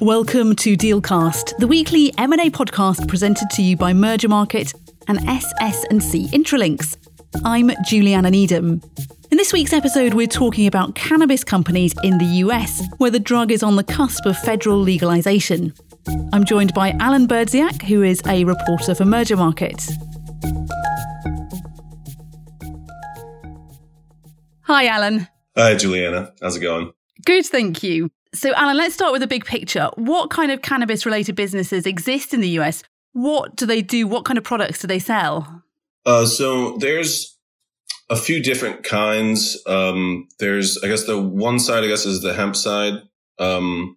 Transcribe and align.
Welcome 0.00 0.56
to 0.56 0.78
Dealcast, 0.78 1.58
the 1.58 1.66
weekly 1.66 2.10
M&A 2.16 2.48
podcast 2.48 3.06
presented 3.06 3.50
to 3.50 3.60
you 3.60 3.76
by 3.76 3.92
Mergermarket 3.92 4.74
and 5.08 5.18
SS&C 5.28 6.28
Intralinks. 6.28 6.96
I'm 7.44 7.70
Juliana 7.84 8.30
Needham. 8.30 8.80
In 9.30 9.36
this 9.36 9.52
week's 9.52 9.74
episode, 9.74 10.14
we're 10.14 10.26
talking 10.26 10.66
about 10.66 10.94
cannabis 10.94 11.44
companies 11.44 11.94
in 12.02 12.16
the 12.16 12.24
US, 12.24 12.82
where 12.96 13.10
the 13.10 13.20
drug 13.20 13.52
is 13.52 13.62
on 13.62 13.76
the 13.76 13.84
cusp 13.84 14.24
of 14.24 14.38
federal 14.38 14.78
legalization. 14.78 15.74
I'm 16.32 16.46
joined 16.46 16.72
by 16.72 16.92
Alan 16.92 17.28
Berdziak, 17.28 17.82
who 17.82 18.02
is 18.02 18.22
a 18.26 18.44
reporter 18.44 18.94
for 18.94 19.04
Mergermarket. 19.04 19.86
Hi, 24.62 24.86
Alan. 24.86 25.28
Hi, 25.58 25.74
Juliana. 25.74 26.32
How's 26.40 26.56
it 26.56 26.60
going? 26.60 26.90
Good, 27.26 27.44
thank 27.44 27.82
you. 27.82 28.10
So, 28.32 28.52
Alan, 28.54 28.76
let's 28.76 28.94
start 28.94 29.12
with 29.12 29.22
the 29.22 29.26
big 29.26 29.44
picture. 29.44 29.90
What 29.96 30.30
kind 30.30 30.52
of 30.52 30.62
cannabis 30.62 31.04
related 31.04 31.34
businesses 31.34 31.84
exist 31.84 32.32
in 32.32 32.40
the 32.40 32.48
US? 32.60 32.82
What 33.12 33.56
do 33.56 33.66
they 33.66 33.82
do? 33.82 34.06
What 34.06 34.24
kind 34.24 34.38
of 34.38 34.44
products 34.44 34.80
do 34.80 34.86
they 34.86 35.00
sell? 35.00 35.64
Uh, 36.06 36.26
so, 36.26 36.76
there's 36.78 37.36
a 38.08 38.16
few 38.16 38.42
different 38.42 38.84
kinds. 38.84 39.60
Um, 39.66 40.28
there's, 40.38 40.78
I 40.78 40.88
guess, 40.88 41.04
the 41.04 41.20
one 41.20 41.58
side, 41.58 41.82
I 41.82 41.88
guess, 41.88 42.06
is 42.06 42.22
the 42.22 42.34
hemp 42.34 42.54
side, 42.54 43.02
um, 43.38 43.96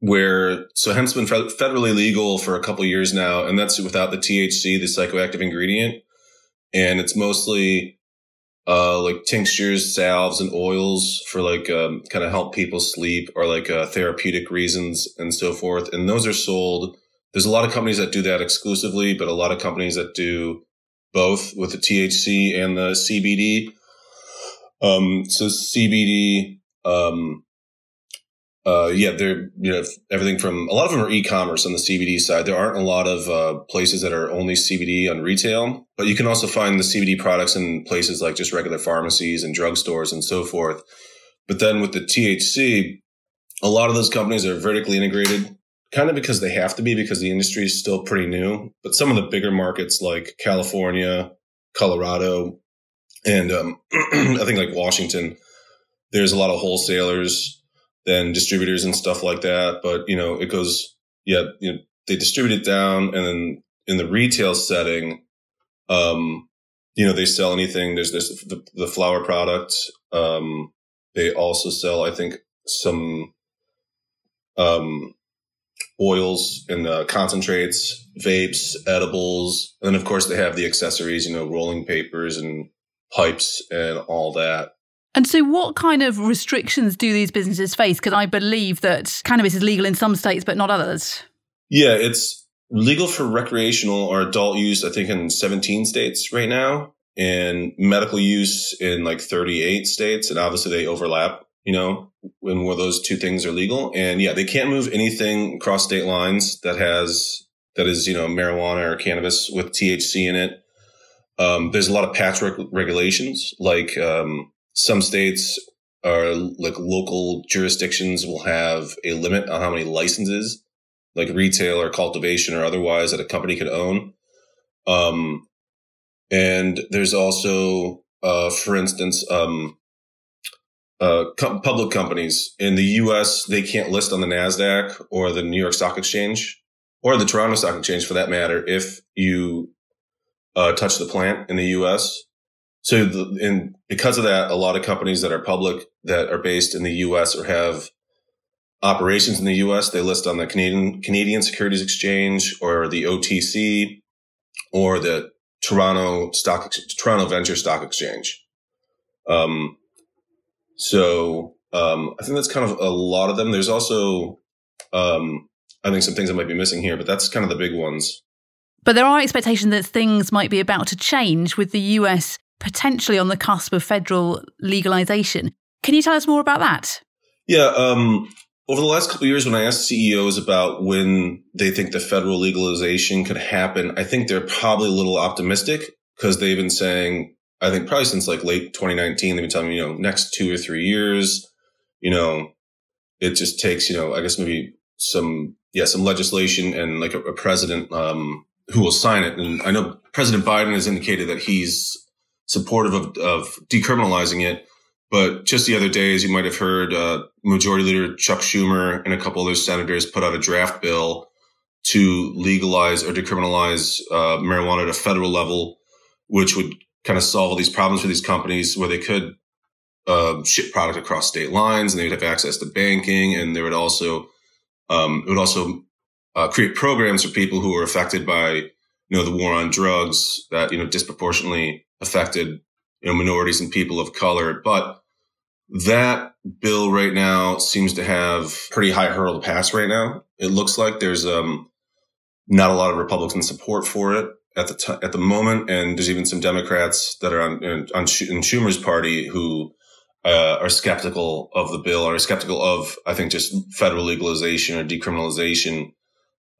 where 0.00 0.66
so 0.74 0.92
hemp's 0.92 1.14
been 1.14 1.26
federally 1.26 1.94
legal 1.94 2.38
for 2.38 2.56
a 2.56 2.62
couple 2.62 2.84
years 2.84 3.14
now, 3.14 3.46
and 3.46 3.58
that's 3.58 3.78
without 3.78 4.10
the 4.10 4.18
THC, 4.18 4.78
the 4.78 4.86
psychoactive 4.86 5.40
ingredient, 5.40 6.02
and 6.72 7.00
it's 7.00 7.16
mostly 7.16 7.98
uh, 8.66 9.00
like 9.02 9.24
tinctures, 9.24 9.94
salves, 9.94 10.40
and 10.40 10.52
oils 10.52 11.22
for 11.28 11.42
like 11.42 11.68
um, 11.70 12.02
kind 12.10 12.24
of 12.24 12.30
help 12.30 12.54
people 12.54 12.80
sleep 12.80 13.28
or 13.36 13.46
like 13.46 13.68
uh, 13.68 13.86
therapeutic 13.86 14.50
reasons 14.50 15.08
and 15.18 15.34
so 15.34 15.52
forth. 15.52 15.92
And 15.92 16.08
those 16.08 16.26
are 16.26 16.32
sold. 16.32 16.96
There's 17.32 17.44
a 17.44 17.50
lot 17.50 17.64
of 17.64 17.72
companies 17.72 17.98
that 17.98 18.12
do 18.12 18.22
that 18.22 18.40
exclusively, 18.40 19.12
but 19.14 19.28
a 19.28 19.32
lot 19.32 19.52
of 19.52 19.60
companies 19.60 19.96
that 19.96 20.14
do 20.14 20.62
both 21.12 21.52
with 21.56 21.72
the 21.72 21.78
THC 21.78 22.58
and 22.58 22.76
the 22.76 22.90
CBD. 22.90 23.72
Um, 24.82 25.24
so 25.28 25.46
CBD, 25.46 26.58
um, 26.84 27.44
uh, 28.66 28.90
yeah, 28.94 29.10
they're 29.10 29.50
you 29.60 29.72
know 29.72 29.82
everything 30.10 30.38
from 30.38 30.68
a 30.68 30.72
lot 30.72 30.86
of 30.86 30.92
them 30.92 31.00
are 31.00 31.10
e-commerce 31.10 31.66
on 31.66 31.72
the 31.72 31.78
CBD 31.78 32.18
side. 32.18 32.46
There 32.46 32.56
aren't 32.56 32.78
a 32.78 32.82
lot 32.82 33.06
of 33.06 33.28
uh, 33.28 33.60
places 33.64 34.00
that 34.00 34.12
are 34.12 34.30
only 34.30 34.54
CBD 34.54 35.10
on 35.10 35.20
retail, 35.20 35.86
but 35.98 36.06
you 36.06 36.14
can 36.14 36.26
also 36.26 36.46
find 36.46 36.78
the 36.78 36.84
CBD 36.84 37.18
products 37.18 37.56
in 37.56 37.84
places 37.84 38.22
like 38.22 38.36
just 38.36 38.52
regular 38.54 38.78
pharmacies 38.78 39.44
and 39.44 39.54
drugstores 39.54 40.12
and 40.12 40.24
so 40.24 40.44
forth. 40.44 40.82
But 41.46 41.60
then 41.60 41.82
with 41.82 41.92
the 41.92 42.00
THC, 42.00 43.02
a 43.62 43.68
lot 43.68 43.90
of 43.90 43.94
those 43.94 44.08
companies 44.08 44.46
are 44.46 44.58
vertically 44.58 44.96
integrated, 44.96 45.56
kind 45.92 46.08
of 46.08 46.14
because 46.14 46.40
they 46.40 46.54
have 46.54 46.74
to 46.76 46.82
be 46.82 46.94
because 46.94 47.20
the 47.20 47.30
industry 47.30 47.64
is 47.64 47.78
still 47.78 48.02
pretty 48.02 48.26
new. 48.26 48.72
But 48.82 48.94
some 48.94 49.10
of 49.10 49.16
the 49.16 49.28
bigger 49.28 49.50
markets 49.50 50.00
like 50.00 50.36
California, 50.38 51.32
Colorado, 51.76 52.60
and 53.26 53.52
um, 53.52 53.80
I 53.92 54.42
think 54.46 54.58
like 54.58 54.74
Washington, 54.74 55.36
there's 56.12 56.32
a 56.32 56.38
lot 56.38 56.48
of 56.48 56.60
wholesalers 56.60 57.62
than 58.06 58.32
distributors 58.32 58.84
and 58.84 58.94
stuff 58.94 59.22
like 59.22 59.40
that. 59.42 59.80
But 59.82 60.08
you 60.08 60.16
know, 60.16 60.40
it 60.40 60.46
goes, 60.46 60.96
yeah, 61.24 61.44
you 61.60 61.72
know, 61.72 61.78
they 62.06 62.16
distribute 62.16 62.60
it 62.60 62.64
down, 62.64 63.14
and 63.14 63.26
then 63.26 63.62
in 63.86 63.96
the 63.96 64.08
retail 64.08 64.54
setting, 64.54 65.24
um, 65.88 66.48
you 66.94 67.06
know, 67.06 67.12
they 67.12 67.26
sell 67.26 67.52
anything. 67.52 67.94
There's 67.94 68.12
this 68.12 68.44
the, 68.44 68.64
the 68.74 68.86
flower 68.86 69.24
product. 69.24 69.74
Um, 70.12 70.72
they 71.14 71.32
also 71.32 71.70
sell, 71.70 72.04
I 72.04 72.10
think, 72.10 72.36
some 72.66 73.32
um, 74.56 75.14
oils 76.00 76.64
and 76.68 76.86
uh, 76.86 77.04
concentrates, 77.06 78.06
vapes, 78.24 78.76
edibles, 78.86 79.76
and 79.80 79.88
then 79.88 80.00
of 80.00 80.06
course 80.06 80.26
they 80.26 80.36
have 80.36 80.56
the 80.56 80.66
accessories. 80.66 81.26
You 81.26 81.34
know, 81.34 81.46
rolling 81.46 81.84
papers 81.84 82.36
and 82.36 82.68
pipes 83.14 83.62
and 83.70 83.98
all 83.98 84.32
that. 84.34 84.72
And 85.14 85.26
so, 85.26 85.44
what 85.44 85.76
kind 85.76 86.02
of 86.02 86.18
restrictions 86.18 86.96
do 86.96 87.12
these 87.12 87.30
businesses 87.30 87.74
face? 87.74 87.98
Because 87.98 88.12
I 88.12 88.26
believe 88.26 88.80
that 88.80 89.20
cannabis 89.24 89.54
is 89.54 89.62
legal 89.62 89.86
in 89.86 89.94
some 89.94 90.16
states, 90.16 90.44
but 90.44 90.56
not 90.56 90.70
others. 90.70 91.22
Yeah, 91.70 91.94
it's 91.94 92.46
legal 92.70 93.06
for 93.06 93.24
recreational 93.24 93.96
or 93.96 94.22
adult 94.22 94.58
use, 94.58 94.84
I 94.84 94.90
think, 94.90 95.08
in 95.08 95.30
17 95.30 95.86
states 95.86 96.32
right 96.32 96.48
now, 96.48 96.94
and 97.16 97.72
medical 97.78 98.18
use 98.18 98.76
in 98.80 99.04
like 99.04 99.20
38 99.20 99.86
states. 99.86 100.30
And 100.30 100.38
obviously, 100.38 100.72
they 100.72 100.86
overlap, 100.86 101.44
you 101.64 101.72
know, 101.72 102.10
when 102.40 102.64
where 102.64 102.76
those 102.76 103.00
two 103.00 103.16
things 103.16 103.46
are 103.46 103.52
legal. 103.52 103.92
And 103.94 104.20
yeah, 104.20 104.32
they 104.32 104.44
can't 104.44 104.70
move 104.70 104.88
anything 104.92 105.56
across 105.56 105.84
state 105.84 106.06
lines 106.06 106.60
that 106.62 106.78
has, 106.78 107.44
that 107.76 107.86
is, 107.86 108.08
you 108.08 108.14
know, 108.14 108.26
marijuana 108.26 108.92
or 108.92 108.96
cannabis 108.96 109.48
with 109.52 109.70
THC 109.70 110.28
in 110.28 110.34
it. 110.34 110.60
Um, 111.38 111.70
there's 111.70 111.88
a 111.88 111.92
lot 111.92 112.04
of 112.04 112.14
patchwork 112.14 112.60
regulations, 112.72 113.54
like, 113.58 113.98
um, 113.98 114.52
some 114.74 115.00
states 115.00 115.58
are 116.04 116.34
like 116.34 116.78
local 116.78 117.44
jurisdictions 117.48 118.26
will 118.26 118.44
have 118.44 118.94
a 119.04 119.14
limit 119.14 119.48
on 119.48 119.60
how 119.60 119.70
many 119.70 119.84
licenses, 119.84 120.62
like 121.14 121.28
retail 121.30 121.80
or 121.80 121.90
cultivation 121.90 122.54
or 122.54 122.64
otherwise, 122.64 123.10
that 123.10 123.20
a 123.20 123.24
company 123.24 123.56
could 123.56 123.68
own. 123.68 124.12
Um, 124.86 125.48
and 126.30 126.80
there's 126.90 127.14
also, 127.14 128.02
uh, 128.22 128.50
for 128.50 128.76
instance, 128.76 129.28
um, 129.30 129.78
uh, 131.00 131.24
public 131.38 131.90
companies 131.90 132.54
in 132.58 132.76
the 132.76 132.84
U.S. 132.84 133.44
they 133.44 133.62
can't 133.62 133.90
list 133.90 134.12
on 134.12 134.20
the 134.20 134.26
Nasdaq 134.26 135.04
or 135.10 135.32
the 135.32 135.42
New 135.42 135.60
York 135.60 135.74
Stock 135.74 135.98
Exchange 135.98 136.62
or 137.02 137.16
the 137.16 137.24
Toronto 137.24 137.56
Stock 137.56 137.76
Exchange 137.76 138.06
for 138.06 138.14
that 138.14 138.30
matter 138.30 138.64
if 138.66 139.00
you 139.14 139.70
uh, 140.56 140.72
touch 140.72 140.98
the 140.98 141.06
plant 141.06 141.50
in 141.50 141.56
the 141.56 141.66
U.S. 141.66 142.22
So, 142.84 143.06
the, 143.06 143.38
and 143.42 143.76
because 143.88 144.18
of 144.18 144.24
that, 144.24 144.50
a 144.50 144.54
lot 144.54 144.76
of 144.76 144.82
companies 144.82 145.22
that 145.22 145.32
are 145.32 145.38
public 145.38 145.86
that 146.04 146.30
are 146.30 146.38
based 146.38 146.74
in 146.74 146.82
the 146.82 146.92
U.S. 146.92 147.34
or 147.34 147.44
have 147.44 147.88
operations 148.82 149.38
in 149.38 149.46
the 149.46 149.54
U.S. 149.54 149.88
they 149.88 150.02
list 150.02 150.26
on 150.26 150.36
the 150.36 150.46
Canadian 150.46 151.00
Canadian 151.00 151.40
Securities 151.40 151.80
Exchange 151.80 152.54
or 152.60 152.86
the 152.86 153.04
OTC 153.04 154.02
or 154.70 154.98
the 154.98 155.30
Toronto 155.62 156.30
Stock 156.32 156.70
Toronto 156.98 157.24
Venture 157.24 157.56
Stock 157.56 157.82
Exchange. 157.82 158.44
Um, 159.26 159.78
so 160.76 161.54
um, 161.72 162.14
I 162.20 162.24
think 162.24 162.34
that's 162.34 162.52
kind 162.52 162.70
of 162.70 162.78
a 162.78 162.90
lot 162.90 163.30
of 163.30 163.38
them. 163.38 163.50
There's 163.50 163.70
also 163.70 164.40
um, 164.92 165.48
I 165.84 165.90
think 165.90 166.02
some 166.02 166.14
things 166.14 166.28
that 166.28 166.34
might 166.34 166.48
be 166.48 166.54
missing 166.54 166.82
here, 166.82 166.98
but 166.98 167.06
that's 167.06 167.30
kind 167.30 167.44
of 167.44 167.48
the 167.48 167.56
big 167.56 167.74
ones. 167.74 168.22
But 168.82 168.94
there 168.94 169.06
are 169.06 169.20
expectations 169.20 169.70
that 169.70 169.86
things 169.86 170.30
might 170.30 170.50
be 170.50 170.60
about 170.60 170.88
to 170.88 170.96
change 170.96 171.56
with 171.56 171.72
the 171.72 171.80
US 171.80 172.38
potentially 172.64 173.18
on 173.18 173.28
the 173.28 173.36
cusp 173.36 173.72
of 173.72 173.84
federal 173.84 174.42
legalization. 174.58 175.54
Can 175.82 175.94
you 175.94 176.02
tell 176.02 176.14
us 176.14 176.26
more 176.26 176.40
about 176.40 176.60
that? 176.60 177.02
Yeah. 177.46 177.66
Um, 177.76 178.28
over 178.68 178.80
the 178.80 178.86
last 178.86 179.10
couple 179.10 179.26
years, 179.26 179.44
when 179.44 179.54
I 179.54 179.64
asked 179.64 179.86
CEOs 179.86 180.38
about 180.38 180.82
when 180.82 181.44
they 181.52 181.70
think 181.70 181.92
the 181.92 182.00
federal 182.00 182.40
legalization 182.40 183.22
could 183.24 183.36
happen, 183.36 183.92
I 183.98 184.04
think 184.04 184.26
they're 184.28 184.40
probably 184.40 184.88
a 184.88 184.92
little 184.92 185.18
optimistic 185.18 185.90
because 186.16 186.40
they've 186.40 186.56
been 186.56 186.70
saying, 186.70 187.36
I 187.60 187.70
think 187.70 187.86
probably 187.86 188.06
since 188.06 188.26
like 188.26 188.42
late 188.42 188.72
2019, 188.72 189.36
they've 189.36 189.42
been 189.42 189.50
telling 189.50 189.68
me, 189.68 189.76
you 189.76 189.86
know, 189.86 189.94
next 189.94 190.32
two 190.32 190.52
or 190.52 190.56
three 190.56 190.84
years, 190.84 191.46
you 192.00 192.10
know, 192.10 192.52
it 193.20 193.34
just 193.34 193.60
takes, 193.60 193.90
you 193.90 193.96
know, 193.96 194.14
I 194.14 194.22
guess 194.22 194.38
maybe 194.38 194.72
some, 194.96 195.56
yeah, 195.74 195.84
some 195.84 196.02
legislation 196.02 196.72
and 196.72 196.98
like 196.98 197.12
a, 197.12 197.20
a 197.20 197.34
president, 197.34 197.92
um, 197.92 198.46
who 198.72 198.80
will 198.80 198.92
sign 198.92 199.22
it. 199.22 199.38
And 199.38 199.60
I 199.62 199.70
know 199.70 199.98
President 200.14 200.46
Biden 200.46 200.72
has 200.72 200.86
indicated 200.86 201.28
that 201.28 201.40
he's 201.40 201.98
supportive 202.46 202.94
of, 202.94 203.16
of 203.18 203.58
decriminalizing 203.68 204.42
it. 204.42 204.66
But 205.10 205.44
just 205.44 205.66
the 205.66 205.76
other 205.76 205.88
day, 205.88 206.14
as 206.14 206.24
you 206.24 206.32
might 206.32 206.44
have 206.44 206.56
heard, 206.56 206.92
uh, 206.92 207.24
Majority 207.44 207.84
Leader 207.84 208.16
Chuck 208.16 208.40
Schumer 208.40 209.02
and 209.04 209.14
a 209.14 209.20
couple 209.20 209.42
other 209.42 209.54
senators 209.54 210.06
put 210.06 210.24
out 210.24 210.34
a 210.34 210.38
draft 210.38 210.82
bill 210.82 211.30
to 211.84 212.32
legalize 212.34 213.04
or 213.04 213.12
decriminalize 213.12 214.00
uh, 214.10 214.38
marijuana 214.38 214.82
at 214.82 214.88
a 214.88 214.94
federal 214.94 215.30
level, 215.30 215.78
which 216.28 216.56
would 216.56 216.72
kind 217.04 217.16
of 217.16 217.22
solve 217.22 217.50
all 217.50 217.56
these 217.56 217.70
problems 217.70 218.00
for 218.00 218.08
these 218.08 218.22
companies 218.22 218.76
where 218.76 218.88
they 218.88 218.98
could 218.98 219.36
uh, 220.06 220.42
ship 220.44 220.72
product 220.72 220.98
across 220.98 221.28
state 221.28 221.50
lines 221.50 221.92
and 221.92 222.00
they 222.00 222.08
would 222.08 222.20
have 222.20 222.30
access 222.30 222.56
to 222.58 222.66
banking 222.66 223.34
and 223.34 223.54
they 223.54 223.62
would 223.62 223.72
also 223.72 224.26
um, 224.90 225.22
it 225.26 225.30
would 225.30 225.38
also 225.38 225.84
uh, 226.34 226.48
create 226.48 226.74
programs 226.74 227.24
for 227.24 227.30
people 227.30 227.60
who 227.60 227.74
are 227.74 227.82
affected 227.82 228.26
by 228.26 228.50
you 228.50 228.70
know 229.10 229.24
the 229.24 229.34
war 229.34 229.52
on 229.52 229.70
drugs 229.70 230.46
that 230.50 230.72
you 230.72 230.78
know 230.78 230.86
disproportionately 230.86 231.83
affected 232.00 232.60
you 233.00 233.08
know 233.08 233.14
minorities 233.14 233.60
and 233.60 233.70
people 233.70 234.00
of 234.00 234.12
color 234.12 234.60
but 234.64 235.02
that 235.86 236.34
bill 236.60 236.90
right 236.90 237.14
now 237.14 237.58
seems 237.58 237.92
to 237.94 238.04
have 238.04 238.56
pretty 238.70 238.90
high 238.90 239.08
hurdle 239.08 239.40
to 239.40 239.46
pass 239.46 239.72
right 239.72 239.88
now 239.88 240.22
it 240.38 240.48
looks 240.48 240.76
like 240.78 241.00
there's 241.00 241.26
um 241.26 241.70
not 242.48 242.70
a 242.70 242.74
lot 242.74 242.90
of 242.90 242.96
republican 242.96 243.42
support 243.42 243.86
for 243.86 244.14
it 244.14 244.30
at 244.56 244.68
the 244.68 244.74
t- 244.74 244.98
at 245.02 245.12
the 245.12 245.18
moment 245.18 245.70
and 245.70 245.96
there's 245.96 246.10
even 246.10 246.26
some 246.26 246.40
democrats 246.40 247.16
that 247.18 247.32
are 247.32 247.40
on, 247.40 247.64
on 247.64 248.02
in 248.02 248.40
schumer's 248.42 248.78
party 248.78 249.26
who 249.28 249.74
uh, 250.24 250.56
are 250.60 250.68
skeptical 250.68 251.50
of 251.54 251.70
the 251.70 251.78
bill, 251.78 252.02
or 252.08 252.18
skeptical 252.18 252.62
of 252.62 252.96
I 253.06 253.14
think 253.14 253.30
just 253.30 253.54
federal 253.74 254.04
legalization 254.04 254.78
or 254.78 254.84
decriminalization 254.84 255.92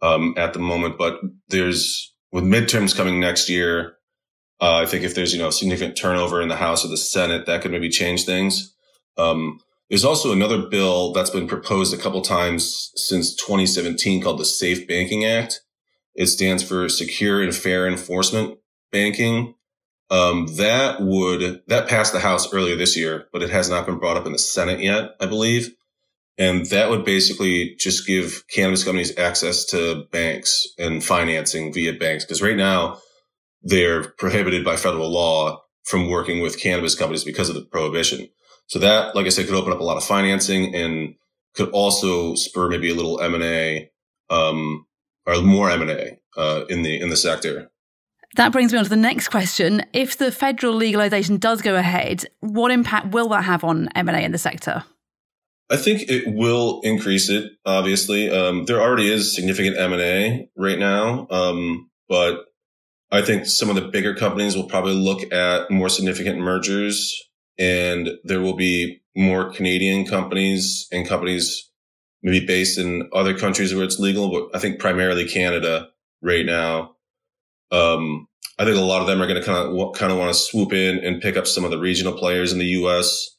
um, 0.02 0.34
at 0.36 0.52
the 0.52 0.58
moment. 0.58 0.98
But 0.98 1.20
there's 1.48 2.14
with 2.31 2.44
midterms 2.44 2.96
coming 2.96 3.20
next 3.20 3.48
year. 3.48 3.96
Uh, 4.61 4.77
I 4.77 4.87
think 4.87 5.05
if 5.05 5.15
there's 5.15 5.33
you 5.33 5.39
know 5.39 5.51
significant 5.51 5.97
turnover 5.97 6.41
in 6.41 6.49
the 6.49 6.56
House 6.56 6.85
or 6.85 6.89
the 6.89 6.97
Senate, 6.97 7.47
that 7.47 7.62
could 7.62 7.73
maybe 7.73 7.89
change 7.89 8.25
things. 8.25 8.75
Um, 9.17 9.61
there's 9.89 10.05
also 10.05 10.33
another 10.33 10.62
bill 10.62 11.12
that's 11.12 11.31
been 11.31 11.47
proposed 11.47 11.93
a 11.93 11.99
couple 11.99 12.23
times 12.23 12.91
since 12.97 13.35
2017 13.37 14.23
called 14.23 14.41
the 14.41 14.45
Safe 14.45 14.89
Banking 14.89 15.25
Act. 15.25 15.61
It 16.15 16.27
stands 16.27 16.62
for 16.62 16.89
Secure 16.89 17.43
and 17.43 17.55
Fair 17.55 17.87
Enforcement 17.87 18.59
Banking. 18.91 19.55
Um, 20.11 20.47
that 20.56 21.01
would 21.01 21.62
that 21.67 21.89
passed 21.89 22.12
the 22.12 22.21
House 22.21 22.53
earlier 22.53 22.77
this 22.77 22.97
year, 22.97 23.27
but 23.33 23.43
it 23.43 23.51
has 23.51 23.69
not 23.69 23.87
been 23.87 23.99
brought 23.99 24.17
up 24.17 24.27
in 24.27 24.33
the 24.33 24.39
Senate 24.39 24.81
yet, 24.81 25.17
I 25.21 25.27
believe. 25.27 25.75
And 26.37 26.67
that 26.67 26.91
would 26.91 27.05
basically 27.05 27.77
just 27.79 28.06
give 28.06 28.45
cannabis 28.49 28.85
companies 28.85 29.17
access 29.17 29.65
to 29.67 30.06
banks 30.11 30.67
and 30.79 31.05
financing 31.05 31.73
via 31.73 31.93
banks. 31.93 32.25
Because 32.25 32.43
right 32.43 32.56
now 32.56 32.99
they're 33.64 34.05
prohibited 34.05 34.64
by 34.64 34.76
federal 34.76 35.11
law 35.11 35.62
from 35.84 36.08
working 36.08 36.40
with 36.40 36.61
cannabis 36.61 36.94
companies 36.94 37.25
because 37.25 37.49
of 37.49 37.55
the 37.55 37.62
prohibition. 37.62 38.28
So 38.66 38.78
that, 38.78 39.14
like 39.14 39.26
I 39.26 39.31
said, 39.31 39.46
could 39.46 39.55
open 39.55 39.72
up 39.72 39.81
a 39.81 39.84
lot 39.84 39.96
of 39.96 40.05
financing 40.05 40.75
and 40.75 41.16
could 41.55 41.70
also 41.70 42.34
spur 42.34 42.69
maybe 42.69 42.90
a 42.90 42.94
little 42.94 43.20
M 43.20 43.34
and 43.34 43.44
A, 43.44 43.90
um, 44.31 44.87
or 45.26 45.40
more 45.43 45.70
M 45.70 45.82
and 45.82 45.90
A 45.90 46.19
uh, 46.37 46.64
in 46.69 46.82
the 46.82 47.00
in 47.00 47.11
the 47.11 47.16
sector. 47.16 47.70
That 48.37 48.50
brings 48.50 48.72
me 48.72 48.78
on 48.78 48.84
to 48.84 48.90
the 48.90 48.96
next 48.96 49.28
question. 49.28 49.82
If 49.93 50.19
the 50.19 50.32
federal 50.32 50.75
legalization 50.75 51.37
does 51.37 51.62
go 51.62 51.76
ahead, 51.76 52.25
what 52.40 52.72
impact 52.72 53.12
will 53.12 53.28
that 53.28 53.44
have 53.44 53.62
on 53.62 53.88
M 53.94 54.08
and 54.08 54.17
A 54.17 54.22
in 54.22 54.32
the 54.32 54.38
sector? 54.38 54.84
I 55.70 55.76
think 55.76 56.10
it 56.10 56.34
will 56.34 56.81
increase 56.82 57.31
it. 57.31 57.52
Obviously, 57.64 58.31
um, 58.31 58.64
there 58.64 58.81
already 58.81 59.10
is 59.10 59.34
significant 59.34 59.78
M 59.78 59.93
and 59.93 60.02
A 60.02 60.49
right 60.56 60.78
now, 60.78 61.26
um, 61.31 61.90
but 62.08 62.46
I 63.14 63.22
think 63.22 63.46
some 63.46 63.70
of 63.70 63.76
the 63.76 63.88
bigger 63.88 64.12
companies 64.12 64.56
will 64.56 64.69
probably 64.69 64.94
look 64.94 65.32
at 65.32 65.70
more 65.70 65.88
significant 65.88 66.40
mergers 66.40 67.14
and 67.56 68.11
there 68.25 68.40
will 68.40 68.56
be 68.56 69.02
more 69.14 69.52
Canadian 69.52 70.05
companies 70.05 70.88
and 70.90 71.06
companies 71.06 71.70
maybe 72.25 72.44
based 72.44 72.76
in 72.76 73.08
other 73.12 73.38
countries 73.38 73.72
where 73.72 73.84
it's 73.84 74.00
legal, 74.00 74.32
but 74.32 74.56
I 74.56 74.58
think 74.58 74.81
primarily 74.81 75.28
Canada 75.28 75.90
right 76.22 76.44
now. 76.44 76.96
Um, 77.70 78.26
I 78.58 78.64
think 78.64 78.76
a 78.76 78.81
lot 78.81 79.00
of 79.00 79.06
them 79.06 79.22
are 79.22 79.28
going 79.28 79.40
to 79.40 79.46
kind 79.46 79.58
of 79.58 79.94
kind 79.94 80.10
of 80.10 80.19
want 80.19 80.34
to 80.34 80.38
swoop 80.38 80.72
in 80.72 80.99
and 81.05 81.22
pick 81.22 81.37
up 81.37 81.46
some 81.46 81.64
of 81.64 81.70
the 81.70 81.78
regional 81.78 82.14
players 82.14 82.52
in 82.52 82.58
the 82.58 82.67
U.S. 82.67 83.31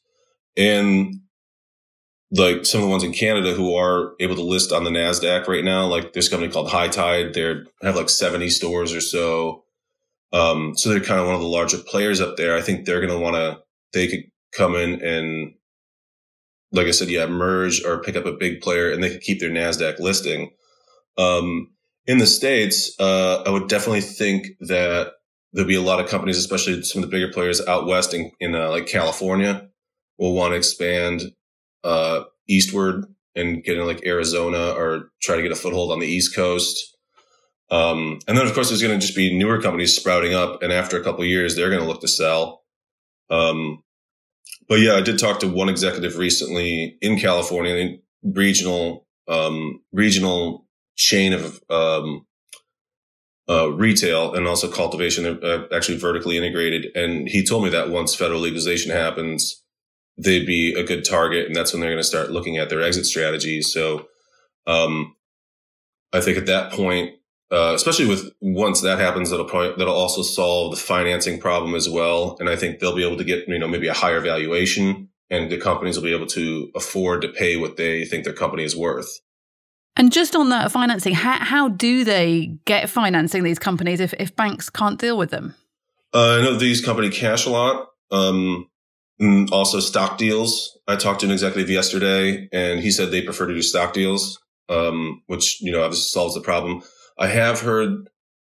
and 0.56 1.20
like 2.30 2.64
some 2.64 2.80
of 2.80 2.86
the 2.86 2.90
ones 2.90 3.02
in 3.02 3.12
Canada 3.12 3.52
who 3.52 3.74
are 3.74 4.14
able 4.20 4.36
to 4.36 4.42
list 4.42 4.72
on 4.72 4.84
the 4.84 4.90
Nasdaq 4.90 5.48
right 5.48 5.64
now. 5.64 5.86
Like 5.86 6.14
this 6.14 6.30
company 6.30 6.50
called 6.50 6.70
High 6.70 6.88
Tide. 6.88 7.34
They 7.34 7.56
have 7.82 7.96
like 7.96 8.08
70 8.08 8.48
stores 8.48 8.94
or 8.94 9.02
so. 9.02 9.64
Um, 10.32 10.76
so 10.76 10.88
they're 10.88 11.00
kind 11.00 11.20
of 11.20 11.26
one 11.26 11.34
of 11.34 11.40
the 11.40 11.46
larger 11.46 11.78
players 11.78 12.20
up 12.20 12.36
there. 12.36 12.56
I 12.56 12.60
think 12.60 12.84
they're 12.84 13.00
going 13.00 13.12
to 13.12 13.18
want 13.18 13.36
to 13.36 13.58
they 13.92 14.08
could 14.08 14.24
come 14.52 14.74
in 14.74 15.02
and, 15.02 15.54
like 16.72 16.86
I 16.86 16.90
said, 16.90 17.08
yeah, 17.08 17.26
merge 17.26 17.84
or 17.84 18.02
pick 18.02 18.16
up 18.16 18.26
a 18.26 18.32
big 18.32 18.60
player 18.60 18.90
and 18.90 19.02
they 19.02 19.10
could 19.10 19.20
keep 19.22 19.40
their 19.40 19.50
NASDAQ 19.50 19.98
listing. 20.00 20.50
Um, 21.16 21.70
in 22.06 22.18
the 22.18 22.26
States, 22.26 22.94
uh, 23.00 23.42
I 23.46 23.50
would 23.50 23.68
definitely 23.68 24.00
think 24.00 24.48
that 24.60 25.12
there'll 25.52 25.68
be 25.68 25.76
a 25.76 25.80
lot 25.80 26.00
of 26.00 26.08
companies, 26.08 26.38
especially 26.38 26.82
some 26.82 27.02
of 27.02 27.10
the 27.10 27.16
bigger 27.16 27.32
players 27.32 27.64
out 27.66 27.86
west 27.86 28.12
in, 28.12 28.30
in 28.40 28.54
uh, 28.54 28.70
like 28.70 28.86
California, 28.86 29.68
will 30.18 30.34
want 30.34 30.52
to 30.52 30.56
expand 30.56 31.22
uh, 31.84 32.24
eastward 32.48 33.06
and 33.34 33.62
get 33.64 33.78
in 33.78 33.86
like 33.86 34.04
Arizona 34.04 34.70
or 34.70 35.10
try 35.22 35.36
to 35.36 35.42
get 35.42 35.52
a 35.52 35.56
foothold 35.56 35.92
on 35.92 36.00
the 36.00 36.06
East 36.06 36.34
Coast. 36.34 36.95
Um, 37.70 38.20
and 38.28 38.38
then, 38.38 38.46
of 38.46 38.54
course, 38.54 38.68
there's 38.68 38.82
going 38.82 38.98
to 38.98 39.04
just 39.04 39.16
be 39.16 39.36
newer 39.36 39.60
companies 39.60 39.96
sprouting 39.96 40.34
up, 40.34 40.62
and 40.62 40.72
after 40.72 40.98
a 40.98 41.02
couple 41.02 41.24
years, 41.24 41.56
they're 41.56 41.70
going 41.70 41.82
to 41.82 41.86
look 41.86 42.00
to 42.02 42.08
sell. 42.08 42.62
Um, 43.28 43.82
but 44.68 44.80
yeah, 44.80 44.94
I 44.94 45.00
did 45.00 45.18
talk 45.18 45.40
to 45.40 45.48
one 45.48 45.68
executive 45.68 46.16
recently 46.16 46.96
in 47.00 47.18
California, 47.18 47.96
regional 48.22 49.06
um, 49.28 49.82
regional 49.92 50.66
chain 50.96 51.32
of 51.32 51.60
um, 51.68 52.26
uh, 53.48 53.70
retail 53.72 54.34
and 54.34 54.46
also 54.46 54.70
cultivation, 54.70 55.42
uh, 55.42 55.64
actually 55.72 55.98
vertically 55.98 56.36
integrated. 56.36 56.96
And 56.96 57.28
he 57.28 57.44
told 57.44 57.64
me 57.64 57.70
that 57.70 57.90
once 57.90 58.14
federal 58.14 58.40
legalization 58.40 58.92
happens, 58.92 59.62
they'd 60.16 60.46
be 60.46 60.74
a 60.74 60.84
good 60.84 61.04
target, 61.04 61.46
and 61.46 61.54
that's 61.54 61.72
when 61.72 61.80
they're 61.80 61.90
going 61.90 62.02
to 62.02 62.04
start 62.04 62.30
looking 62.30 62.56
at 62.56 62.68
their 62.68 62.82
exit 62.82 63.06
strategies. 63.06 63.72
So, 63.72 64.06
um, 64.66 65.14
I 66.12 66.20
think 66.20 66.38
at 66.38 66.46
that 66.46 66.72
point, 66.72 67.15
uh, 67.50 67.72
especially 67.74 68.06
with 68.06 68.32
once 68.40 68.80
that 68.80 68.98
happens, 68.98 69.30
that'll 69.30 69.46
probably 69.46 69.74
that'll 69.76 69.94
also 69.94 70.22
solve 70.22 70.72
the 70.72 70.80
financing 70.80 71.38
problem 71.38 71.74
as 71.74 71.88
well. 71.88 72.36
And 72.40 72.48
I 72.48 72.56
think 72.56 72.78
they'll 72.78 72.96
be 72.96 73.06
able 73.06 73.18
to 73.18 73.24
get 73.24 73.46
you 73.48 73.58
know 73.58 73.68
maybe 73.68 73.88
a 73.88 73.94
higher 73.94 74.20
valuation, 74.20 75.08
and 75.30 75.50
the 75.50 75.58
companies 75.58 75.96
will 75.96 76.04
be 76.04 76.14
able 76.14 76.26
to 76.28 76.70
afford 76.74 77.22
to 77.22 77.28
pay 77.28 77.56
what 77.56 77.76
they 77.76 78.04
think 78.04 78.24
their 78.24 78.32
company 78.32 78.64
is 78.64 78.76
worth. 78.76 79.20
And 79.96 80.12
just 80.12 80.36
on 80.36 80.50
that 80.50 80.70
financing, 80.70 81.14
how, 81.14 81.38
how 81.38 81.68
do 81.68 82.04
they 82.04 82.58
get 82.66 82.90
financing 82.90 83.42
these 83.44 83.58
companies 83.58 83.98
if, 83.98 84.12
if 84.18 84.36
banks 84.36 84.68
can't 84.68 84.98
deal 84.98 85.16
with 85.16 85.30
them? 85.30 85.54
Uh, 86.12 86.38
I 86.38 86.42
know 86.42 86.56
these 86.56 86.84
companies 86.84 87.18
cash 87.18 87.46
a 87.46 87.50
lot. 87.50 87.88
Um, 88.10 88.68
also 89.50 89.80
stock 89.80 90.18
deals. 90.18 90.78
I 90.86 90.96
talked 90.96 91.20
to 91.20 91.26
an 91.26 91.32
executive 91.32 91.70
yesterday 91.70 92.48
and 92.52 92.80
he 92.80 92.90
said 92.90 93.10
they 93.10 93.22
prefer 93.22 93.46
to 93.46 93.54
do 93.54 93.62
stock 93.62 93.94
deals, 93.94 94.38
um, 94.68 95.22
which, 95.26 95.62
you 95.62 95.72
know, 95.72 95.82
obviously 95.82 96.08
solves 96.08 96.34
the 96.34 96.42
problem. 96.42 96.82
I 97.18 97.28
have 97.28 97.60
heard 97.60 98.08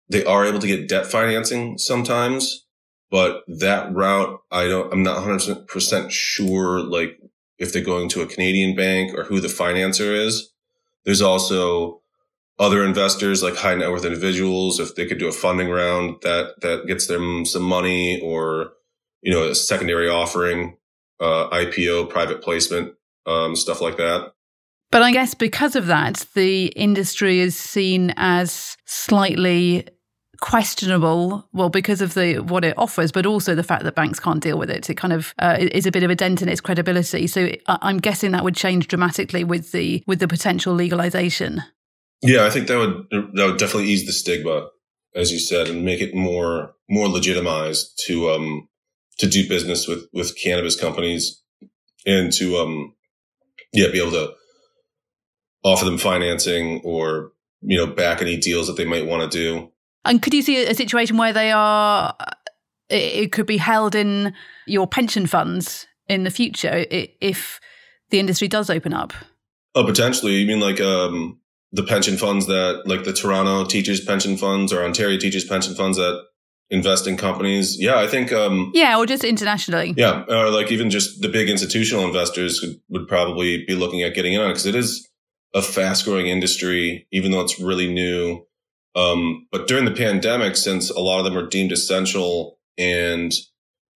they 0.09 0.23
are 0.25 0.45
able 0.45 0.59
to 0.59 0.67
get 0.67 0.87
debt 0.87 1.05
financing 1.05 1.77
sometimes, 1.77 2.65
but 3.09 3.43
that 3.47 3.93
route, 3.93 4.39
I 4.51 4.67
don't, 4.67 4.91
I'm 4.91 5.03
not 5.03 5.23
100% 5.23 6.11
sure, 6.11 6.79
like 6.79 7.19
if 7.57 7.71
they're 7.71 7.83
going 7.83 8.09
to 8.09 8.21
a 8.21 8.27
Canadian 8.27 8.75
bank 8.75 9.17
or 9.17 9.23
who 9.23 9.39
the 9.39 9.47
financer 9.47 10.13
is. 10.13 10.51
There's 11.05 11.21
also 11.21 12.01
other 12.59 12.83
investors 12.83 13.43
like 13.43 13.55
high 13.55 13.75
net 13.75 13.91
worth 13.91 14.05
individuals. 14.05 14.79
If 14.79 14.95
they 14.95 15.05
could 15.05 15.19
do 15.19 15.27
a 15.27 15.33
funding 15.33 15.69
round 15.69 16.17
that, 16.21 16.61
that 16.61 16.87
gets 16.87 17.07
them 17.07 17.45
some 17.45 17.63
money 17.63 18.21
or, 18.21 18.73
you 19.21 19.33
know, 19.33 19.49
a 19.49 19.55
secondary 19.55 20.09
offering, 20.09 20.77
uh, 21.19 21.49
IPO, 21.49 22.09
private 22.09 22.41
placement, 22.41 22.93
um, 23.25 23.55
stuff 23.55 23.81
like 23.81 23.97
that. 23.97 24.33
But 24.93 25.01
I 25.01 25.11
guess 25.11 25.33
because 25.33 25.75
of 25.75 25.87
that, 25.87 26.23
the 26.35 26.67
industry 26.67 27.39
is 27.39 27.57
seen 27.57 28.13
as 28.15 28.77
slightly 28.85 29.87
questionable 30.39 31.49
well 31.51 31.69
because 31.69 31.99
of 31.99 32.15
the 32.15 32.39
what 32.39 32.65
it 32.65 32.77
offers 32.77 33.13
but 33.13 33.25
also 33.25 33.55
the 33.55 33.63
fact 33.63 33.85
that 33.85 33.95
banks 33.95 34.19
can't 34.19 34.43
deal 34.43 34.59
with 34.59 34.69
it. 34.69 34.87
It 34.89 34.95
kind 34.95 35.13
of 35.13 35.33
uh, 35.39 35.57
is 35.59 35.87
a 35.87 35.91
bit 35.91 36.03
of 36.03 36.11
a 36.11 36.15
dent 36.15 36.43
in 36.43 36.49
its 36.49 36.61
credibility. 36.61 37.25
So 37.27 37.49
i'm 37.67 37.97
guessing 37.97 38.31
that 38.31 38.43
would 38.43 38.55
change 38.55 38.87
dramatically 38.87 39.43
with 39.43 39.71
the 39.71 40.03
with 40.05 40.19
the 40.19 40.27
potential 40.27 40.73
legalization. 40.73 41.63
Yeah 42.21 42.45
i 42.45 42.49
think 42.49 42.67
that 42.67 42.77
would 42.77 43.07
that 43.35 43.45
would 43.45 43.57
definitely 43.57 43.89
ease 43.89 44.05
the 44.05 44.11
stigma 44.11 44.67
as 45.15 45.31
you 45.31 45.39
said 45.39 45.69
and 45.69 45.85
make 45.85 46.01
it 46.01 46.13
more 46.13 46.73
more 46.89 47.07
legitimized 47.07 47.99
to 48.05 48.29
um 48.29 48.67
to 49.19 49.27
do 49.27 49.47
business 49.47 49.87
with 49.87 50.07
with 50.13 50.37
cannabis 50.37 50.79
companies 50.79 51.41
and 52.05 52.33
to 52.33 52.57
um 52.57 52.93
yeah 53.71 53.89
be 53.89 53.99
able 54.01 54.11
to 54.11 54.33
offer 55.63 55.85
them 55.85 55.97
financing 55.97 56.81
or 56.83 57.31
you 57.61 57.77
know 57.77 57.87
back 57.87 58.21
any 58.21 58.37
deals 58.37 58.67
that 58.67 58.77
they 58.77 58.85
might 58.85 59.05
want 59.05 59.29
to 59.29 59.37
do. 59.37 59.71
And 60.05 60.21
could 60.21 60.33
you 60.33 60.41
see 60.41 60.65
a 60.65 60.75
situation 60.75 61.17
where 61.17 61.33
they 61.33 61.51
are? 61.51 62.15
It 62.89 63.31
could 63.31 63.45
be 63.45 63.57
held 63.57 63.95
in 63.95 64.33
your 64.67 64.87
pension 64.87 65.25
funds 65.25 65.87
in 66.07 66.25
the 66.25 66.29
future 66.29 66.85
if 66.89 67.59
the 68.09 68.19
industry 68.19 68.47
does 68.47 68.69
open 68.69 68.93
up. 68.93 69.13
Oh, 69.75 69.85
potentially. 69.85 70.33
You 70.33 70.47
mean 70.47 70.59
like 70.59 70.79
um, 70.79 71.39
the 71.71 71.83
pension 71.83 72.17
funds 72.17 72.45
that, 72.47 72.83
like 72.85 73.03
the 73.03 73.13
Toronto 73.13 73.65
teachers' 73.65 74.03
pension 74.03 74.37
funds 74.37 74.71
or 74.71 74.83
Ontario 74.83 75.17
teachers' 75.17 75.45
pension 75.45 75.73
funds 75.73 75.97
that 75.97 76.23
invest 76.69 77.07
in 77.07 77.17
companies? 77.17 77.77
Yeah, 77.79 77.97
I 77.97 78.07
think. 78.07 78.31
Um, 78.31 78.71
yeah, 78.75 78.97
or 78.97 79.05
just 79.05 79.23
internationally. 79.23 79.93
Yeah, 79.97 80.25
or 80.27 80.49
like 80.49 80.71
even 80.71 80.89
just 80.89 81.21
the 81.21 81.29
big 81.29 81.49
institutional 81.49 82.05
investors 82.05 82.61
would, 82.61 82.79
would 82.89 83.07
probably 83.07 83.65
be 83.65 83.75
looking 83.75 84.03
at 84.03 84.13
getting 84.13 84.33
in 84.33 84.41
on 84.41 84.47
it 84.47 84.53
because 84.53 84.67
it 84.67 84.75
is 84.75 85.09
a 85.53 85.61
fast 85.61 86.05
growing 86.05 86.27
industry, 86.27 87.07
even 87.11 87.31
though 87.31 87.41
it's 87.41 87.59
really 87.59 87.91
new. 87.91 88.45
Um, 88.95 89.47
but 89.51 89.67
during 89.67 89.85
the 89.85 89.91
pandemic, 89.91 90.55
since 90.55 90.89
a 90.89 90.99
lot 90.99 91.19
of 91.19 91.25
them 91.25 91.37
are 91.37 91.47
deemed 91.47 91.71
essential 91.71 92.59
and 92.77 93.31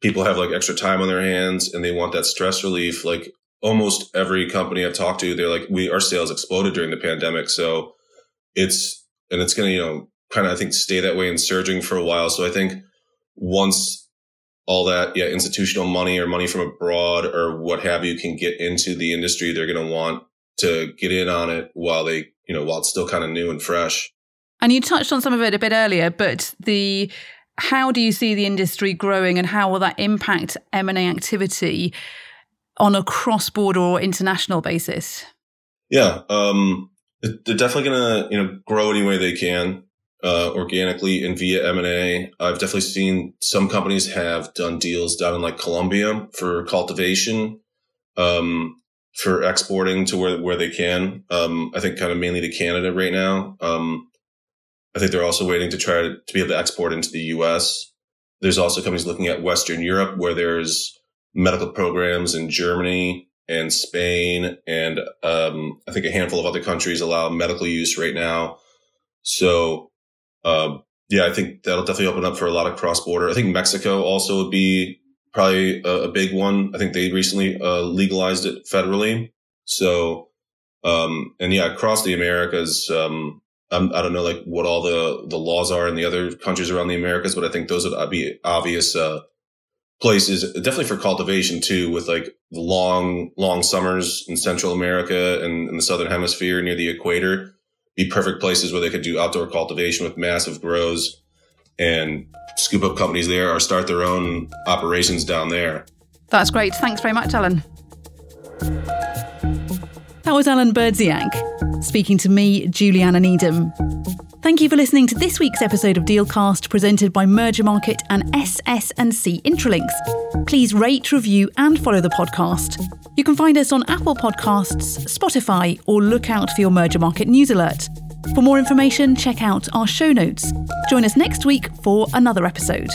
people 0.02 0.24
have 0.24 0.38
like 0.38 0.52
extra 0.52 0.76
time 0.76 1.02
on 1.02 1.08
their 1.08 1.22
hands 1.22 1.74
and 1.74 1.84
they 1.84 1.92
want 1.92 2.14
that 2.14 2.26
stress 2.26 2.64
relief, 2.64 3.04
like 3.06 3.32
almost 3.62 4.16
every 4.16 4.50
company 4.50 4.86
I've 4.86 4.94
talked 4.94 5.20
to, 5.22 5.36
they're 5.36 5.50
like, 5.50 5.68
we, 5.70 5.90
our 5.90 6.00
sales 6.00 6.32
exploded 6.32 6.74
during 6.74 6.92
the 6.92 6.98
pandemic. 6.98 7.50
So 7.50 7.94
it's, 8.56 9.06
and 9.32 9.42
it's 9.42 9.54
going 9.54 9.70
to, 9.70 9.74
you 9.74 9.82
know, 9.82 10.10
kind 10.32 10.46
of, 10.46 10.54
I 10.54 10.56
think, 10.56 10.74
stay 10.74 11.00
that 11.00 11.16
way 11.16 11.30
and 11.30 11.40
surging 11.40 11.82
for 11.82 11.98
a 11.98 12.04
while. 12.04 12.30
So 12.30 12.46
I 12.46 12.50
think 12.50 12.74
once 13.36 14.08
all 14.68 14.86
that, 14.86 15.16
yeah, 15.16 15.26
institutional 15.26 15.88
money 15.88 16.20
or 16.20 16.28
money 16.28 16.46
from 16.46 16.62
abroad 16.62 17.26
or 17.26 17.60
what 17.60 17.84
have 17.84 18.04
you 18.04 18.18
can 18.20 18.36
get 18.36 18.60
into 18.60 18.96
the 18.96 19.14
industry, 19.14 19.52
they're 19.52 19.72
going 19.72 19.88
to 19.88 19.94
want 19.94 20.24
to 20.60 20.94
get 20.94 21.12
in 21.12 21.30
on 21.30 21.50
it 21.50 21.72
while 21.74 22.04
they, 22.04 22.28
you 22.48 22.56
know, 22.56 22.64
while 22.64 22.80
it's 22.80 22.90
still 22.90 23.08
kind 23.08 23.24
of 23.24 23.30
new 23.30 23.50
and 23.50 23.62
fresh. 23.62 24.12
And 24.62 24.72
you 24.72 24.82
touched 24.82 25.12
on 25.12 25.22
some 25.22 25.34
of 25.34 25.42
it 25.42 25.54
a 25.54 25.60
bit 25.60 25.72
earlier, 25.72 26.10
but 26.10 26.54
the 26.60 27.12
how 27.60 27.92
do 27.92 28.02
you 28.02 28.12
see 28.12 28.36
the 28.36 28.46
industry 28.46 28.94
growing 28.94 29.38
and 29.38 29.48
how 29.48 29.72
will 29.72 29.80
that 29.80 30.00
impact 30.00 30.58
M&A 30.74 31.08
activity 31.08 31.94
on 32.78 32.96
a 32.96 33.04
cross-border 33.04 33.80
or 33.80 34.00
international 34.00 34.62
basis? 34.62 35.26
Yeah, 35.90 36.22
um, 36.30 36.92
they're 37.22 37.56
definitely 37.56 37.90
going 37.90 38.00
to, 38.24 38.28
you 38.30 38.44
know, 38.44 38.60
grow 38.66 38.92
any 38.92 39.04
way 39.04 39.18
they 39.18 39.34
can 39.34 39.84
uh, 40.24 40.52
organically 40.54 41.26
and 41.26 41.38
via 41.38 41.68
M&A. 41.70 42.32
I've 42.40 42.60
definitely 42.60 42.82
seen 42.82 43.34
some 43.42 43.70
companies 43.70 44.14
have 44.14 44.54
done 44.54 44.80
deals 44.80 45.16
down 45.16 45.36
in 45.36 45.42
like 45.42 45.58
Colombia 45.58 46.28
for 46.34 46.66
cultivation, 46.66 47.60
um, 48.18 48.82
for 49.16 49.44
exporting 49.44 50.06
to 50.06 50.18
where, 50.18 50.42
where 50.42 50.56
they 50.56 50.70
can. 50.70 51.24
Um, 51.30 51.72
I 51.76 51.80
think 51.80 51.98
kind 51.98 52.12
of 52.12 52.18
mainly 52.18 52.42
to 52.42 52.50
Canada 52.56 52.94
right 52.94 53.12
now. 53.12 53.58
Um, 53.62 54.10
I 54.96 55.00
think 55.00 55.12
they're 55.12 55.24
also 55.24 55.48
waiting 55.48 55.70
to 55.72 55.78
try 55.78 56.02
to, 56.02 56.16
to 56.16 56.34
be 56.34 56.40
able 56.40 56.50
to 56.50 56.58
export 56.58 56.94
into 56.94 57.10
the 57.10 57.22
US. 57.36 57.92
There's 58.42 58.58
also 58.58 58.82
companies 58.82 59.06
looking 59.06 59.28
at 59.28 59.42
Western 59.42 59.82
Europe 59.82 60.18
where 60.18 60.34
there's 60.34 60.98
medical 61.34 61.70
programs 61.70 62.36
in 62.36 62.50
Germany 62.50 63.28
and 63.48 63.72
Spain. 63.72 64.58
And, 64.68 65.00
um, 65.24 65.80
I 65.88 65.92
think 65.92 66.06
a 66.06 66.12
handful 66.12 66.40
of 66.40 66.46
other 66.46 66.64
countries 66.64 67.02
allow 67.02 67.30
medical 67.30 67.66
use 67.66 67.98
right 67.98 68.14
now. 68.14 68.58
So 69.24 69.92
um, 70.44 70.84
yeah, 71.10 71.26
I 71.26 71.34
think 71.34 71.64
that'll 71.64 71.86
definitely 71.86 72.08
open 72.08 72.26
up 72.26 72.38
for 72.38 72.46
a 72.46 72.52
lot 72.52 72.68
of 72.68 72.78
cross 72.78 73.00
border. 73.00 73.30
I 73.30 73.34
think 73.34 73.54
Mexico 73.54 74.04
also 74.04 74.44
would 74.44 74.52
be 74.52 75.00
probably 75.38 75.84
a, 75.84 76.06
a 76.06 76.12
big 76.12 76.34
one. 76.34 76.72
I 76.74 76.80
think 76.80 76.94
they 76.94 77.12
recently 77.12 77.62
uh, 77.62 77.82
legalized 77.82 78.48
it 78.48 78.66
federally. 78.66 79.32
So, 79.66 80.30
um, 80.84 81.36
and 81.40 81.54
yeah, 81.54 81.72
across 81.72 82.04
the 82.04 82.16
Americas, 82.16 82.90
um, 82.90 83.44
I'm, 83.70 83.94
I 83.94 84.02
do 84.02 84.10
not 84.10 84.14
know 84.14 84.24
like 84.24 84.42
what 84.46 84.66
all 84.66 84.82
the, 84.82 85.28
the 85.28 85.38
laws 85.38 85.72
are 85.72 85.88
in 85.88 85.94
the 85.94 86.06
other 86.06 86.36
countries 86.36 86.72
around 86.72 86.88
the 86.88 86.96
Americas, 86.96 87.36
but 87.36 87.44
I 87.44 87.52
think 87.52 87.68
those 87.68 87.88
would 87.88 88.10
be 88.10 88.40
obvious, 88.44 88.96
uh, 88.96 89.20
places 90.02 90.54
definitely 90.54 90.86
for 90.86 90.98
cultivation 90.98 91.62
too, 91.62 91.92
with 91.92 92.08
like 92.08 92.36
the 92.50 92.60
long, 92.60 93.30
long 93.38 93.62
summers 93.62 94.26
in 94.28 94.38
Central 94.38 94.74
America 94.74 95.44
and 95.44 95.70
in 95.70 95.76
the 95.76 95.84
Southern 95.84 96.10
hemisphere 96.10 96.64
near 96.64 96.76
the 96.76 96.90
equator 96.90 97.54
be 97.96 98.10
perfect 98.10 98.42
places 98.42 98.72
where 98.72 98.82
they 98.82 98.90
could 98.90 99.04
do 99.04 99.20
outdoor 99.20 99.46
cultivation 99.46 100.04
with 100.04 100.18
massive 100.18 100.62
grows 100.62 101.22
and 101.80 102.26
scoop 102.56 102.84
up 102.84 102.98
companies 102.98 103.28
there 103.28 103.54
or 103.54 103.60
start 103.60 103.88
their 103.88 104.04
own 104.04 104.50
operations 104.68 105.24
down 105.24 105.50
there. 105.50 105.86
That's 106.30 106.50
great. 106.50 106.76
Thanks 106.76 107.02
very 107.02 107.14
much, 107.14 107.34
Alan. 107.34 107.64
That 110.24 110.34
was 110.34 110.48
Alan 110.48 110.74
Berdziak 110.74 111.58
speaking 111.84 112.18
to 112.20 112.30
me, 112.30 112.68
Juliana 112.68 113.20
Needham. 113.20 113.72
Thank 114.42 114.62
you 114.62 114.70
for 114.70 114.76
listening 114.76 115.08
to 115.08 115.16
this 115.16 115.40
week's 115.40 115.62
episode 115.62 115.98
of 115.98 116.06
Dealcast 116.06 116.70
presented 116.70 117.12
by 117.12 117.26
Mergermarket 117.26 118.00
and 118.10 118.34
SS&C 118.36 119.42
Intralinks. 119.42 120.46
Please 120.48 120.74
rate, 120.74 121.12
review 121.12 121.50
and 121.58 121.80
follow 121.80 122.00
the 122.00 122.10
podcast. 122.10 122.82
You 123.18 123.24
can 123.24 123.36
find 123.36 123.58
us 123.58 123.72
on 123.72 123.84
Apple 123.88 124.16
Podcasts, 124.16 125.00
Spotify 125.06 125.80
or 125.86 126.02
look 126.02 126.30
out 126.30 126.52
for 126.52 126.62
your 126.62 126.70
Mergermarket 126.70 127.28
news 127.28 127.52
alert. 127.52 127.90
For 128.34 128.42
more 128.42 128.60
information, 128.60 129.16
check 129.16 129.42
out 129.42 129.68
our 129.74 129.88
show 129.88 130.12
notes. 130.12 130.52
Join 130.90 131.06
us 131.06 131.16
next 131.16 131.46
week 131.46 131.70
for 131.84 132.08
another 132.14 132.46
episode. 132.46 132.90